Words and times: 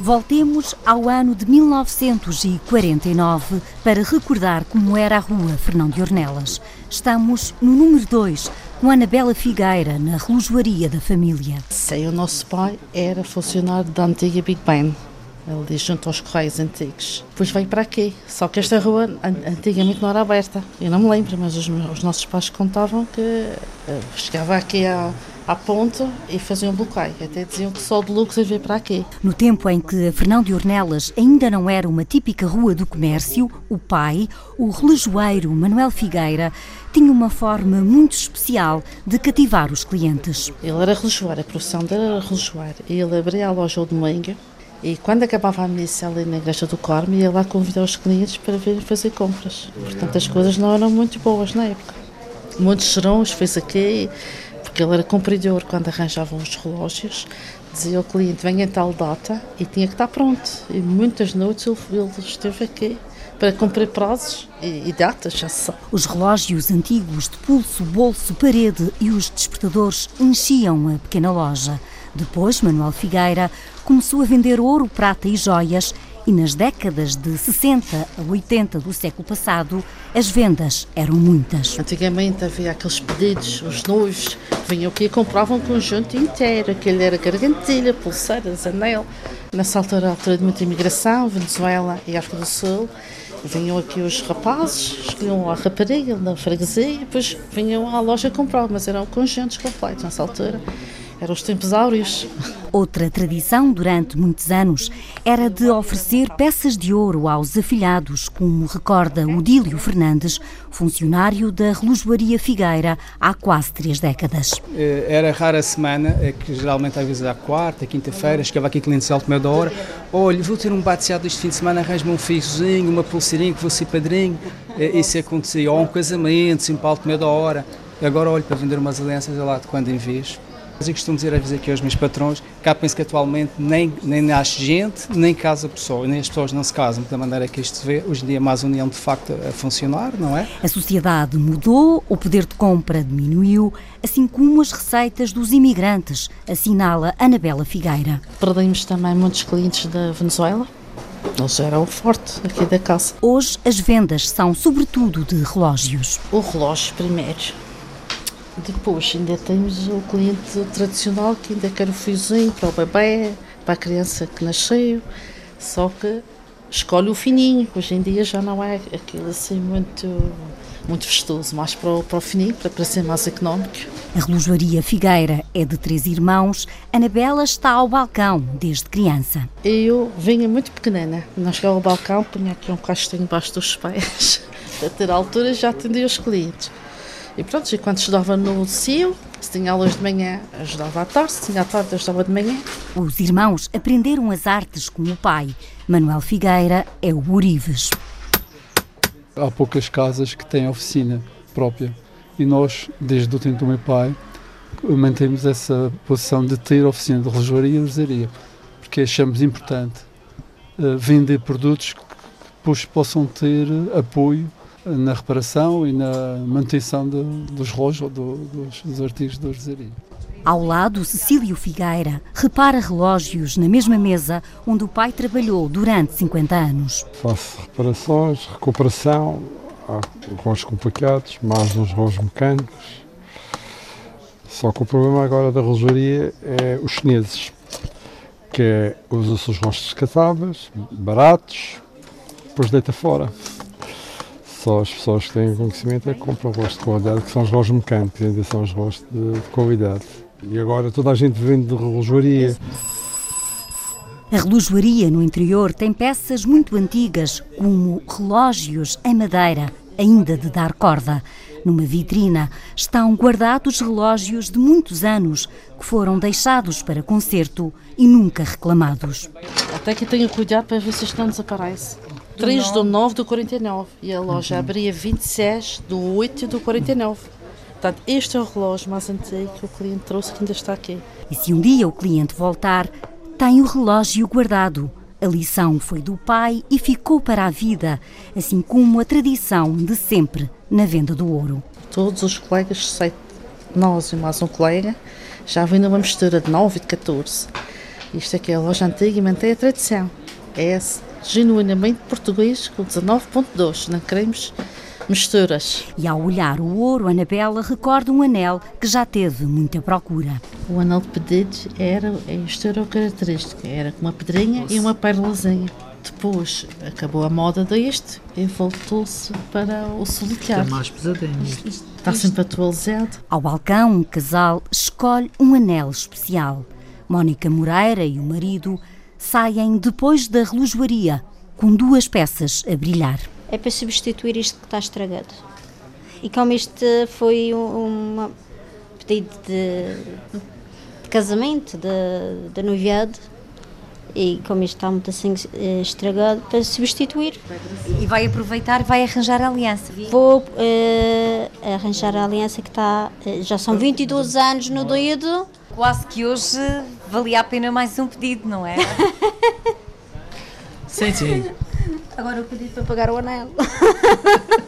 Voltemos 0.00 0.76
ao 0.86 1.08
ano 1.08 1.34
de 1.34 1.44
1949 1.44 3.60
para 3.82 4.04
recordar 4.04 4.64
como 4.64 4.96
era 4.96 5.16
a 5.16 5.20
rua 5.20 5.56
Fernão 5.56 5.88
de 5.88 6.00
Ornelas. 6.00 6.60
Estamos 6.88 7.52
no 7.60 7.72
número 7.72 8.06
2, 8.06 8.48
com 8.80 8.92
Anabela 8.92 9.34
Figueira, 9.34 9.98
na 9.98 10.16
relojoaria 10.16 10.88
da 10.88 11.00
família. 11.00 11.58
Sei, 11.68 12.06
o 12.06 12.12
nosso 12.12 12.46
pai 12.46 12.78
era 12.94 13.24
funcionário 13.24 13.90
da 13.90 14.04
antiga 14.04 14.40
Big 14.40 14.60
Ben, 14.64 14.94
ali 15.48 15.76
junto 15.76 16.08
aos 16.08 16.20
Correios 16.20 16.60
Antigos. 16.60 17.24
Depois 17.30 17.50
veio 17.50 17.66
para 17.66 17.82
aqui, 17.82 18.14
só 18.28 18.46
que 18.46 18.60
esta 18.60 18.78
rua 18.78 19.10
antigamente 19.44 20.00
não 20.00 20.10
era 20.10 20.20
aberta. 20.20 20.62
Eu 20.80 20.92
não 20.92 21.00
me 21.00 21.10
lembro, 21.10 21.36
mas 21.36 21.56
os, 21.56 21.68
os 21.68 22.04
nossos 22.04 22.24
pais 22.24 22.48
contavam 22.48 23.04
que 23.04 23.20
uh, 23.20 24.00
chegava 24.14 24.56
aqui 24.56 24.86
a 24.86 25.06
à 25.06 25.12
ponta 25.54 26.08
e 26.28 26.38
faziam 26.38 26.74
bloqueio. 26.74 27.14
Até 27.20 27.44
diziam 27.44 27.70
que 27.70 27.80
só 27.80 28.02
de 28.02 28.12
Lucas 28.12 28.46
veio 28.46 28.60
para 28.60 28.76
aqui. 28.76 29.04
No 29.22 29.32
tempo 29.32 29.68
em 29.68 29.80
que 29.80 30.08
a 30.08 30.12
Fernão 30.12 30.42
de 30.42 30.52
Ornelas 30.54 31.12
ainda 31.16 31.50
não 31.50 31.68
era 31.68 31.88
uma 31.88 32.04
típica 32.04 32.46
rua 32.46 32.74
do 32.74 32.86
comércio, 32.86 33.50
o 33.68 33.78
pai, 33.78 34.28
o 34.58 34.70
relojoeiro 34.70 35.50
Manuel 35.50 35.90
Figueira, 35.90 36.52
tinha 36.92 37.10
uma 37.10 37.30
forma 37.30 37.80
muito 37.80 38.12
especial 38.12 38.82
de 39.06 39.18
cativar 39.18 39.72
os 39.72 39.84
clientes. 39.84 40.52
Ele 40.62 40.82
era 40.82 40.94
relojoeiro, 40.94 41.40
a 41.40 41.44
profissão 41.44 41.80
dele 41.80 42.04
era 42.04 42.20
relojoeiro. 42.20 42.76
Ele 42.88 43.18
abria 43.18 43.48
a 43.48 43.52
loja 43.52 43.80
ao 43.80 43.86
domingo 43.86 44.36
e 44.82 44.96
quando 44.96 45.24
acabava 45.24 45.64
a 45.64 45.68
missa 45.68 46.06
ali 46.06 46.24
na 46.24 46.36
igreja 46.36 46.66
do 46.66 46.76
Carmo, 46.76 47.14
ia 47.14 47.30
lá 47.30 47.44
convidar 47.44 47.82
os 47.82 47.96
clientes 47.96 48.36
para 48.36 48.56
virem 48.56 48.80
fazer 48.80 49.10
compras. 49.10 49.68
Portanto, 49.74 50.16
as 50.16 50.28
coisas 50.28 50.56
não 50.56 50.72
eram 50.72 50.88
muito 50.88 51.18
boas 51.18 51.52
na 51.52 51.64
época. 51.64 51.94
Muitos 52.60 52.92
serões 52.92 53.30
fez 53.30 53.56
aqui 53.56 54.08
porque 54.78 54.84
ele 54.84 54.94
era 54.94 55.02
cumpridor 55.02 55.64
quando 55.64 55.88
arranjavam 55.88 56.38
os 56.38 56.54
relógios, 56.54 57.26
dizia 57.72 57.98
ao 57.98 58.04
cliente, 58.04 58.44
venha 58.44 58.64
em 58.64 58.68
tal 58.68 58.92
data, 58.92 59.42
e 59.58 59.64
tinha 59.64 59.88
que 59.88 59.94
estar 59.94 60.06
pronto. 60.06 60.48
E 60.70 60.78
muitas 60.78 61.34
noites 61.34 61.66
ele, 61.66 62.08
esteve 62.20 62.64
aqui 62.64 62.96
para 63.40 63.50
cumprir 63.50 63.88
prazos 63.88 64.48
e, 64.62 64.88
e 64.88 64.92
datas, 64.92 65.32
já. 65.32 65.48
Os 65.90 66.06
relógios 66.06 66.70
antigos 66.70 67.28
de 67.28 67.36
pulso, 67.38 67.82
bolso, 67.82 68.34
parede 68.34 68.92
e 69.00 69.10
os 69.10 69.28
despertadores 69.28 70.08
enchiam 70.20 70.94
a 70.94 70.98
pequena 71.00 71.32
loja. 71.32 71.80
Depois, 72.14 72.62
Manuel 72.62 72.92
Figueira 72.92 73.50
começou 73.84 74.22
a 74.22 74.26
vender 74.26 74.60
ouro, 74.60 74.88
prata 74.88 75.26
e 75.26 75.36
joias 75.36 75.92
e 76.28 76.32
nas 76.32 76.54
décadas 76.54 77.16
de 77.16 77.38
60 77.38 77.96
a 77.96 78.30
80 78.30 78.80
do 78.80 78.92
século 78.92 79.24
passado, 79.26 79.82
as 80.14 80.30
vendas 80.30 80.86
eram 80.94 81.14
muitas. 81.14 81.78
Antigamente 81.78 82.44
havia 82.44 82.72
aqueles 82.72 83.00
pedidos, 83.00 83.62
os 83.62 83.82
noivos 83.84 84.36
vinham 84.68 84.90
aqui 84.90 85.04
e 85.04 85.08
compravam 85.08 85.56
um 85.56 85.60
conjunto 85.60 86.18
inteiro, 86.18 86.70
aquele 86.70 87.02
era 87.02 87.16
gargantilha, 87.16 87.94
pulseiras, 87.94 88.66
anel. 88.66 89.06
Nessa 89.54 89.78
altura, 89.78 90.08
a 90.08 90.10
altura 90.10 90.36
de 90.36 90.44
muita 90.44 90.62
imigração, 90.64 91.30
Venezuela 91.30 91.98
e 92.06 92.14
África 92.14 92.36
do 92.36 92.46
Sul, 92.46 92.90
vinham 93.42 93.78
aqui 93.78 94.00
os 94.00 94.20
rapazes, 94.20 94.98
escolhiam 95.08 95.48
a 95.48 95.54
rapariga 95.54 96.14
na 96.14 96.36
freguesia 96.36 96.90
e 96.90 96.98
depois 96.98 97.38
vinham 97.50 97.88
à 97.88 98.00
loja 98.00 98.30
comprar, 98.30 98.68
mas 98.68 98.86
eram 98.86 99.06
conjuntos 99.06 99.56
completos 99.56 100.04
nessa 100.04 100.20
altura. 100.20 100.60
Eram 101.20 101.34
os 101.34 101.42
tempos 101.42 101.72
áureos. 101.72 102.28
Outra 102.70 103.10
tradição 103.10 103.72
durante 103.72 104.16
muitos 104.16 104.52
anos 104.52 104.88
era 105.24 105.50
de 105.50 105.68
oferecer 105.68 106.28
peças 106.36 106.76
de 106.76 106.94
ouro 106.94 107.26
aos 107.26 107.56
afilhados, 107.56 108.28
como 108.28 108.66
recorda 108.66 109.26
Odílio 109.26 109.78
Fernandes, 109.78 110.38
funcionário 110.70 111.50
da 111.50 111.72
relojoaria 111.72 112.38
Figueira 112.38 112.96
há 113.18 113.34
quase 113.34 113.72
três 113.72 113.98
décadas. 113.98 114.52
Eh, 114.76 115.06
era 115.08 115.32
rara 115.32 115.58
a 115.58 115.62
semana, 115.62 116.16
é 116.20 116.30
que 116.30 116.54
geralmente 116.54 116.98
às 117.00 117.06
vezes 117.06 117.24
à 117.24 117.34
quarta, 117.34 117.84
quinta-feira, 117.84 118.44
chegava 118.44 118.68
aqui 118.68 118.80
clientes 118.80 119.10
alto 119.10 119.28
meio 119.28 119.40
da 119.40 119.50
hora, 119.50 119.72
olha, 120.12 120.40
vou 120.40 120.56
ter 120.56 120.70
um 120.70 120.80
bateado 120.80 121.26
este 121.26 121.40
fim 121.40 121.48
de 121.48 121.56
semana, 121.56 121.80
arranjo-me 121.80 122.12
um 122.12 122.18
fiozinho, 122.18 122.90
uma 122.90 123.02
pulseirinha 123.02 123.52
que 123.52 123.60
vou 123.60 123.70
ser 123.70 123.86
padrinho, 123.86 124.38
eh, 124.78 124.98
isso 124.98 125.18
acontecia, 125.18 125.72
ou 125.72 125.80
um 125.80 125.86
casamento, 125.86 126.62
sim, 126.62 126.76
para 126.76 126.90
alto 126.90 127.08
meio 127.08 127.18
da 127.18 127.26
hora. 127.26 127.66
Agora 128.00 128.30
olho 128.30 128.44
para 128.44 128.56
vender 128.56 128.78
umas 128.78 129.00
alianças 129.00 129.36
lá 129.36 129.58
de 129.58 129.66
quando 129.66 129.88
em 129.88 129.96
vez. 129.96 130.38
Eu 130.80 130.92
costumo 130.94 131.16
dizer 131.16 131.34
às 131.34 131.40
vezes 131.40 131.58
aqui 131.58 131.70
aos 131.70 131.80
meus 131.80 131.94
patrões 131.94 132.42
que 132.62 132.68
há 132.68 132.74
penso 132.74 132.94
que 132.94 133.02
atualmente 133.02 133.52
nem, 133.58 133.92
nem 134.02 134.22
nasce 134.22 134.64
gente, 134.64 135.08
nem 135.14 135.34
casa 135.34 135.68
pessoa, 135.68 136.06
nem 136.06 136.20
as 136.20 136.28
pessoas 136.28 136.52
não 136.52 136.62
se 136.62 136.72
casam, 136.72 137.04
da 137.10 137.18
maneira 137.18 137.48
que 137.48 137.60
isto 137.60 137.78
se 137.78 137.86
vê. 137.86 138.02
Hoje 138.06 138.24
em 138.24 138.28
dia 138.28 138.40
mais 138.40 138.62
união 138.62 138.88
de 138.88 138.96
facto 138.96 139.34
a 139.48 139.52
funcionar, 139.52 140.12
não 140.18 140.36
é? 140.36 140.48
A 140.62 140.68
sociedade 140.68 141.36
mudou, 141.36 142.02
o 142.08 142.16
poder 142.16 142.46
de 142.46 142.54
compra 142.54 143.02
diminuiu, 143.02 143.72
assim 144.02 144.26
como 144.26 144.60
as 144.60 144.70
receitas 144.70 145.32
dos 145.32 145.52
imigrantes, 145.52 146.30
assinala 146.48 147.14
Anabela 147.18 147.64
Figueira. 147.64 148.20
Perdemos 148.38 148.84
também 148.84 149.14
muitos 149.14 149.42
clientes 149.42 149.86
da 149.86 150.12
Venezuela, 150.12 150.66
eles 151.38 151.60
eram 151.60 151.86
forte 151.86 152.40
aqui 152.44 152.64
da 152.64 152.78
casa. 152.78 153.14
Hoje 153.20 153.58
as 153.64 153.78
vendas 153.78 154.28
são 154.28 154.54
sobretudo 154.54 155.24
de 155.24 155.42
relógios. 155.42 156.18
O 156.32 156.40
relógio 156.40 156.94
primeiro, 156.94 157.52
depois 158.66 159.12
ainda 159.14 159.36
temos 159.36 159.88
o 159.88 160.00
cliente 160.10 160.60
tradicional 160.74 161.36
que 161.36 161.54
ainda 161.54 161.68
quer 161.70 161.88
o 161.88 161.92
fiozinho 161.92 162.52
para 162.52 162.68
o 162.68 162.72
bebê, 162.72 163.32
para 163.64 163.74
a 163.74 163.76
criança 163.76 164.26
que 164.26 164.44
nasceu, 164.44 165.00
só 165.58 165.88
que 165.88 166.22
escolhe 166.70 167.08
o 167.08 167.14
fininho. 167.14 167.66
Hoje 167.74 167.94
em 167.94 168.02
dia 168.02 168.24
já 168.24 168.42
não 168.42 168.62
é 168.62 168.80
aquilo 168.92 169.28
assim 169.30 169.58
muito 169.58 170.06
muito 170.88 171.06
vistoso, 171.06 171.54
mais 171.54 171.74
para 171.74 171.90
o, 171.90 172.02
para 172.02 172.16
o 172.16 172.20
fininho, 172.20 172.54
para, 172.54 172.84
ser 172.84 173.04
mais 173.04 173.26
económico. 173.26 173.74
A 174.16 174.20
relojoaria 174.24 174.82
Figueira 174.82 175.44
é 175.54 175.62
de 175.62 175.76
três 175.76 176.06
irmãos. 176.06 176.66
Anabela 176.90 177.44
está 177.44 177.72
ao 177.72 177.86
balcão 177.86 178.40
desde 178.58 178.86
criança. 178.86 179.46
Eu 179.62 180.10
vinha 180.16 180.48
muito 180.48 180.72
pequenina. 180.72 181.24
Não 181.36 181.52
chegava 181.52 181.74
ao 181.74 181.80
balcão, 181.82 182.24
punha 182.24 182.52
aqui 182.52 182.72
um 182.72 182.76
castinho 182.76 183.24
embaixo 183.24 183.52
dos 183.52 183.76
pés. 183.76 184.40
a 184.84 184.88
ter 184.88 185.10
altura 185.10 185.52
já 185.52 185.68
atendia 185.68 186.06
os 186.06 186.16
clientes. 186.16 186.70
E 187.38 187.44
pronto, 187.44 187.72
e 187.72 187.78
quando 187.78 187.98
estudava 187.98 188.36
no 188.36 188.66
CIO, 188.66 189.14
se 189.40 189.52
tinha 189.52 189.70
aulas 189.70 189.94
de 189.94 190.02
manhã, 190.02 190.40
ajudava 190.58 191.02
à 191.02 191.04
tarde, 191.04 191.30
se 191.30 191.52
tinha 191.52 191.62
à 191.62 191.64
tarde, 191.64 191.94
ajudava 191.94 192.24
de 192.24 192.32
manhã. 192.32 192.60
Os 192.96 193.20
irmãos 193.20 193.70
aprenderam 193.72 194.28
as 194.32 194.44
artes 194.44 194.88
com 194.88 195.04
o 195.04 195.16
pai. 195.16 195.54
Manuel 195.86 196.20
Figueira 196.20 196.84
é 197.00 197.14
o 197.14 197.22
Urives. 197.30 197.90
Há 199.36 199.48
poucas 199.52 199.88
casas 199.88 200.34
que 200.34 200.44
têm 200.44 200.68
oficina 200.68 201.22
própria 201.54 201.94
e 202.36 202.44
nós, 202.44 202.90
desde 203.00 203.36
o 203.36 203.38
tempo 203.38 203.58
do 203.58 203.66
meu 203.66 203.78
pai, 203.78 204.12
mantemos 204.82 205.46
essa 205.46 205.92
posição 206.08 206.44
de 206.44 206.56
ter 206.56 206.84
oficina 206.84 207.20
de 207.20 207.28
relojoaria 207.28 207.78
e 207.78 207.82
usaria, 207.84 208.28
porque 208.80 209.02
achamos 209.02 209.42
importante 209.42 210.00
uh, 210.76 210.98
vender 210.98 211.38
produtos 211.38 211.92
que 211.92 212.00
depois 212.56 212.84
possam 212.84 213.26
ter 213.26 213.68
apoio 213.96 214.50
na 214.96 215.12
reparação 215.12 215.86
e 215.86 215.92
na 215.92 216.36
manutenção 216.46 217.08
de, 217.08 217.22
dos 217.52 217.70
relógios, 217.70 218.10
do, 218.12 218.36
dos, 218.36 218.82
dos 218.82 219.00
artigos 219.00 219.38
de 219.38 219.46
orzeria. 219.46 219.92
Ao 220.44 220.64
lado, 220.64 221.04
Cecílio 221.04 221.56
Figueira 221.56 222.22
repara 222.32 222.80
relógios 222.80 223.56
na 223.56 223.68
mesma 223.68 223.98
mesa 223.98 224.42
onde 224.66 224.84
o 224.84 224.88
pai 224.88 225.12
trabalhou 225.12 225.68
durante 225.68 226.14
50 226.14 226.54
anos. 226.54 227.04
Faço 227.20 227.60
reparações, 227.60 228.46
recuperação, 228.46 229.42
há 229.88 230.00
relógios 230.42 230.64
complicados, 230.64 231.38
mais 231.42 231.76
uns 231.76 231.92
relógios 231.92 232.24
mecânicos. 232.24 233.02
Só 234.48 234.72
que 234.72 234.82
o 234.82 234.86
problema 234.86 235.24
agora 235.24 235.52
da 235.52 235.60
relojaria 235.60 236.32
é 236.42 236.78
os 236.82 236.92
chineses, 236.92 237.52
que 238.52 238.62
é, 238.62 238.96
usa-se 239.10 239.50
os 239.50 239.58
relógios 239.58 239.84
descartáveis, 239.84 240.70
baratos, 240.90 241.76
depois 242.48 242.70
deita 242.70 242.92
fora. 242.92 243.30
Só 244.68 244.80
as 244.80 244.92
pessoas 244.92 245.26
que 245.26 245.32
têm 245.32 245.56
conhecimento 245.56 246.10
é 246.10 246.12
que 246.12 246.20
compram 246.20 246.50
relógios 246.50 246.76
de 246.76 246.84
qualidade, 246.84 247.22
que 247.22 247.30
são 247.30 247.42
os 247.42 247.48
relógios 247.48 247.76
mecânicos, 247.78 248.20
ainda 248.20 248.44
são 248.44 248.62
os 248.62 248.72
relógios 248.74 249.04
de, 249.10 249.32
de 249.32 249.48
qualidade. 249.48 250.04
E 250.42 250.58
agora 250.58 250.90
toda 250.90 251.10
a 251.10 251.14
gente 251.14 251.40
vende 251.40 251.68
de 251.68 251.74
relojoaria. 251.74 252.54
A 254.30 254.36
relojoaria 254.36 255.10
no 255.10 255.22
interior 255.22 255.72
tem 255.72 255.90
peças 255.90 256.44
muito 256.44 256.76
antigas, 256.76 257.42
como 257.56 258.02
relógios 258.06 258.98
em 259.02 259.14
madeira, 259.14 259.72
ainda 259.96 260.36
de 260.36 260.50
dar 260.50 260.74
corda. 260.74 261.22
Numa 261.64 261.86
vitrina 261.86 262.50
estão 262.76 263.14
guardados 263.14 263.80
relógios 263.80 264.50
de 264.50 264.58
muitos 264.58 265.02
anos 265.02 265.48
que 265.78 265.84
foram 265.86 266.18
deixados 266.18 266.82
para 266.82 267.02
conserto 267.02 267.72
e 267.96 268.06
nunca 268.06 268.44
reclamados. 268.44 269.30
Até 269.74 269.94
que 269.94 270.04
tenho 270.04 270.28
cuidado 270.28 270.66
para 270.66 270.78
ver 270.78 270.92
se 270.92 271.06
isto 271.06 271.16
não 271.16 271.28
desaparece. 271.28 271.96
3 272.38 272.70
do 272.70 272.84
9 272.84 273.14
do 273.14 273.24
49 273.24 273.88
e 274.00 274.12
a 274.12 274.20
loja 274.20 274.54
uhum. 274.54 274.60
abria 274.60 274.92
26 274.92 275.82
do 275.88 276.00
8 276.16 276.46
do 276.46 276.60
49. 276.60 277.20
Portanto, 277.72 278.02
este 278.06 278.36
é 278.36 278.40
o 278.40 278.44
relógio 278.44 278.90
mais 278.90 279.10
antigo 279.10 279.52
que 279.58 279.64
o 279.64 279.68
cliente 279.68 280.04
trouxe 280.06 280.32
que 280.32 280.40
ainda 280.40 280.52
está 280.52 280.72
aqui. 280.72 280.98
E 281.30 281.34
se 281.34 281.52
um 281.52 281.60
dia 281.60 281.86
o 281.86 281.92
cliente 281.92 282.34
voltar, 282.34 282.88
tem 283.36 283.60
o 283.60 283.66
relógio 283.66 284.26
guardado. 284.26 284.90
A 285.20 285.26
lição 285.26 285.80
foi 285.80 286.00
do 286.00 286.16
pai 286.16 286.62
e 286.70 286.78
ficou 286.78 287.20
para 287.20 287.44
a 287.44 287.50
vida, 287.50 288.00
assim 288.36 288.62
como 288.62 289.00
a 289.00 289.04
tradição 289.04 289.72
de 289.76 289.96
sempre 289.96 290.48
na 290.70 290.86
venda 290.86 291.14
do 291.14 291.30
ouro. 291.30 291.62
Todos 291.90 292.22
os 292.22 292.38
colegas, 292.38 292.78
exceto 292.78 293.16
nós 293.74 294.12
e 294.12 294.16
mais 294.16 294.40
um 294.42 294.46
colega, 294.46 294.94
já 295.46 295.64
vem 295.64 295.80
numa 295.80 295.98
mistura 295.98 296.40
de 296.40 296.50
9 296.50 296.78
e 296.78 296.80
de 296.80 296.86
14. 296.86 297.48
Isto 298.14 298.36
aqui 298.36 298.52
é 298.52 298.54
a 298.54 298.60
loja 298.60 298.86
antiga 298.86 299.18
e 299.18 299.22
mantém 299.22 299.52
a 299.52 299.56
tradição. 299.56 300.10
É 300.56 300.72
genuinamente 301.22 302.00
português 302.08 302.68
com 302.68 302.84
19.2, 302.84 303.88
não 303.88 304.00
queremos 304.00 304.52
misturas. 305.08 305.84
E 305.96 306.06
ao 306.06 306.20
olhar 306.20 306.60
o 306.60 306.76
ouro, 306.76 307.08
Anabela 307.08 307.62
recorda 307.62 308.12
um 308.12 308.22
anel 308.22 308.60
que 308.80 308.86
já 308.86 309.06
teve 309.06 309.46
muita 309.46 309.80
procura. 309.80 310.40
O 310.68 310.78
anel 310.78 311.00
de 311.00 311.08
pedidos 311.08 311.68
era, 311.78 312.12
isto 312.46 312.68
era 312.68 312.82
o 312.82 312.86
característico, 312.86 313.66
era 313.66 313.92
com 313.92 314.02
uma 314.02 314.12
pedrinha 314.12 314.62
Nossa. 314.62 314.74
e 314.74 314.80
uma 314.80 314.94
pérola,zinha. 314.94 315.68
Depois 316.02 316.66
acabou 316.86 317.24
a 317.24 317.30
moda 317.30 317.64
deste 317.64 318.20
e 318.36 318.46
voltou-se 318.46 319.32
para 319.52 319.86
o 319.88 320.06
solitário. 320.06 320.62
Está 320.62 320.74
mais 320.74 320.88
pesadinho. 320.88 321.42
Está 321.66 322.14
sempre 322.14 322.42
atualizado. 322.42 323.18
Ao 323.28 323.40
balcão, 323.40 323.92
um 323.92 324.04
casal 324.04 324.62
escolhe 324.70 325.30
um 325.38 325.54
anel 325.54 325.90
especial. 325.90 326.64
Mónica 327.08 327.50
Moreira 327.50 328.04
e 328.04 328.18
o 328.18 328.22
marido 328.22 328.78
saem 329.18 329.76
depois 329.76 330.28
da 330.28 330.44
relojoaria 330.44 331.22
com 331.56 331.74
duas 331.74 332.06
peças 332.06 332.64
a 332.72 332.76
brilhar. 332.76 333.20
É 333.50 333.58
para 333.58 333.70
substituir 333.70 334.36
isto 334.36 334.58
que 334.60 334.66
está 334.66 334.78
estragado. 334.78 335.34
E 336.22 336.30
como 336.30 336.52
isto 336.52 336.84
foi 337.08 337.52
um, 337.52 338.24
um 338.24 338.30
pedido 339.04 339.30
de, 339.46 340.40
de 341.02 341.08
casamento, 341.08 341.76
de, 341.76 342.50
de 342.52 342.62
noivado, 342.62 343.18
e 344.14 344.40
como 344.46 344.62
isto 344.62 344.76
está 344.76 344.90
muito 344.90 345.10
assim 345.10 345.34
eh, 345.54 345.80
estragado, 345.80 346.40
para 346.48 346.62
substituir. 346.64 347.38
E 348.00 348.06
vai 348.06 348.26
aproveitar, 348.26 348.82
vai 348.82 349.02
arranjar 349.02 349.40
a 349.42 349.48
aliança? 349.48 349.92
Vou 350.10 350.38
uh, 350.38 351.74
arranjar 351.74 352.16
a 352.16 352.24
aliança 352.24 352.62
que 352.62 352.68
está, 352.68 353.10
uh, 353.26 353.42
já 353.42 353.58
são 353.58 353.76
22 353.76 354.34
anos 354.36 354.70
no 354.70 354.84
dedo. 354.84 355.46
Quase 355.74 356.06
que 356.06 356.24
hoje 356.24 356.58
valia 357.08 357.40
a 357.40 357.44
pena 357.44 357.72
mais 357.72 357.98
um 357.98 358.06
pedido, 358.06 358.48
não 358.48 358.66
é? 358.66 358.76
sim, 360.86 361.12
sim. 361.12 361.50
Agora 362.16 362.40
o 362.40 362.44
pedido 362.44 362.74
para 362.74 362.84
pagar 362.84 363.10
o 363.10 363.16
anel. 363.16 363.50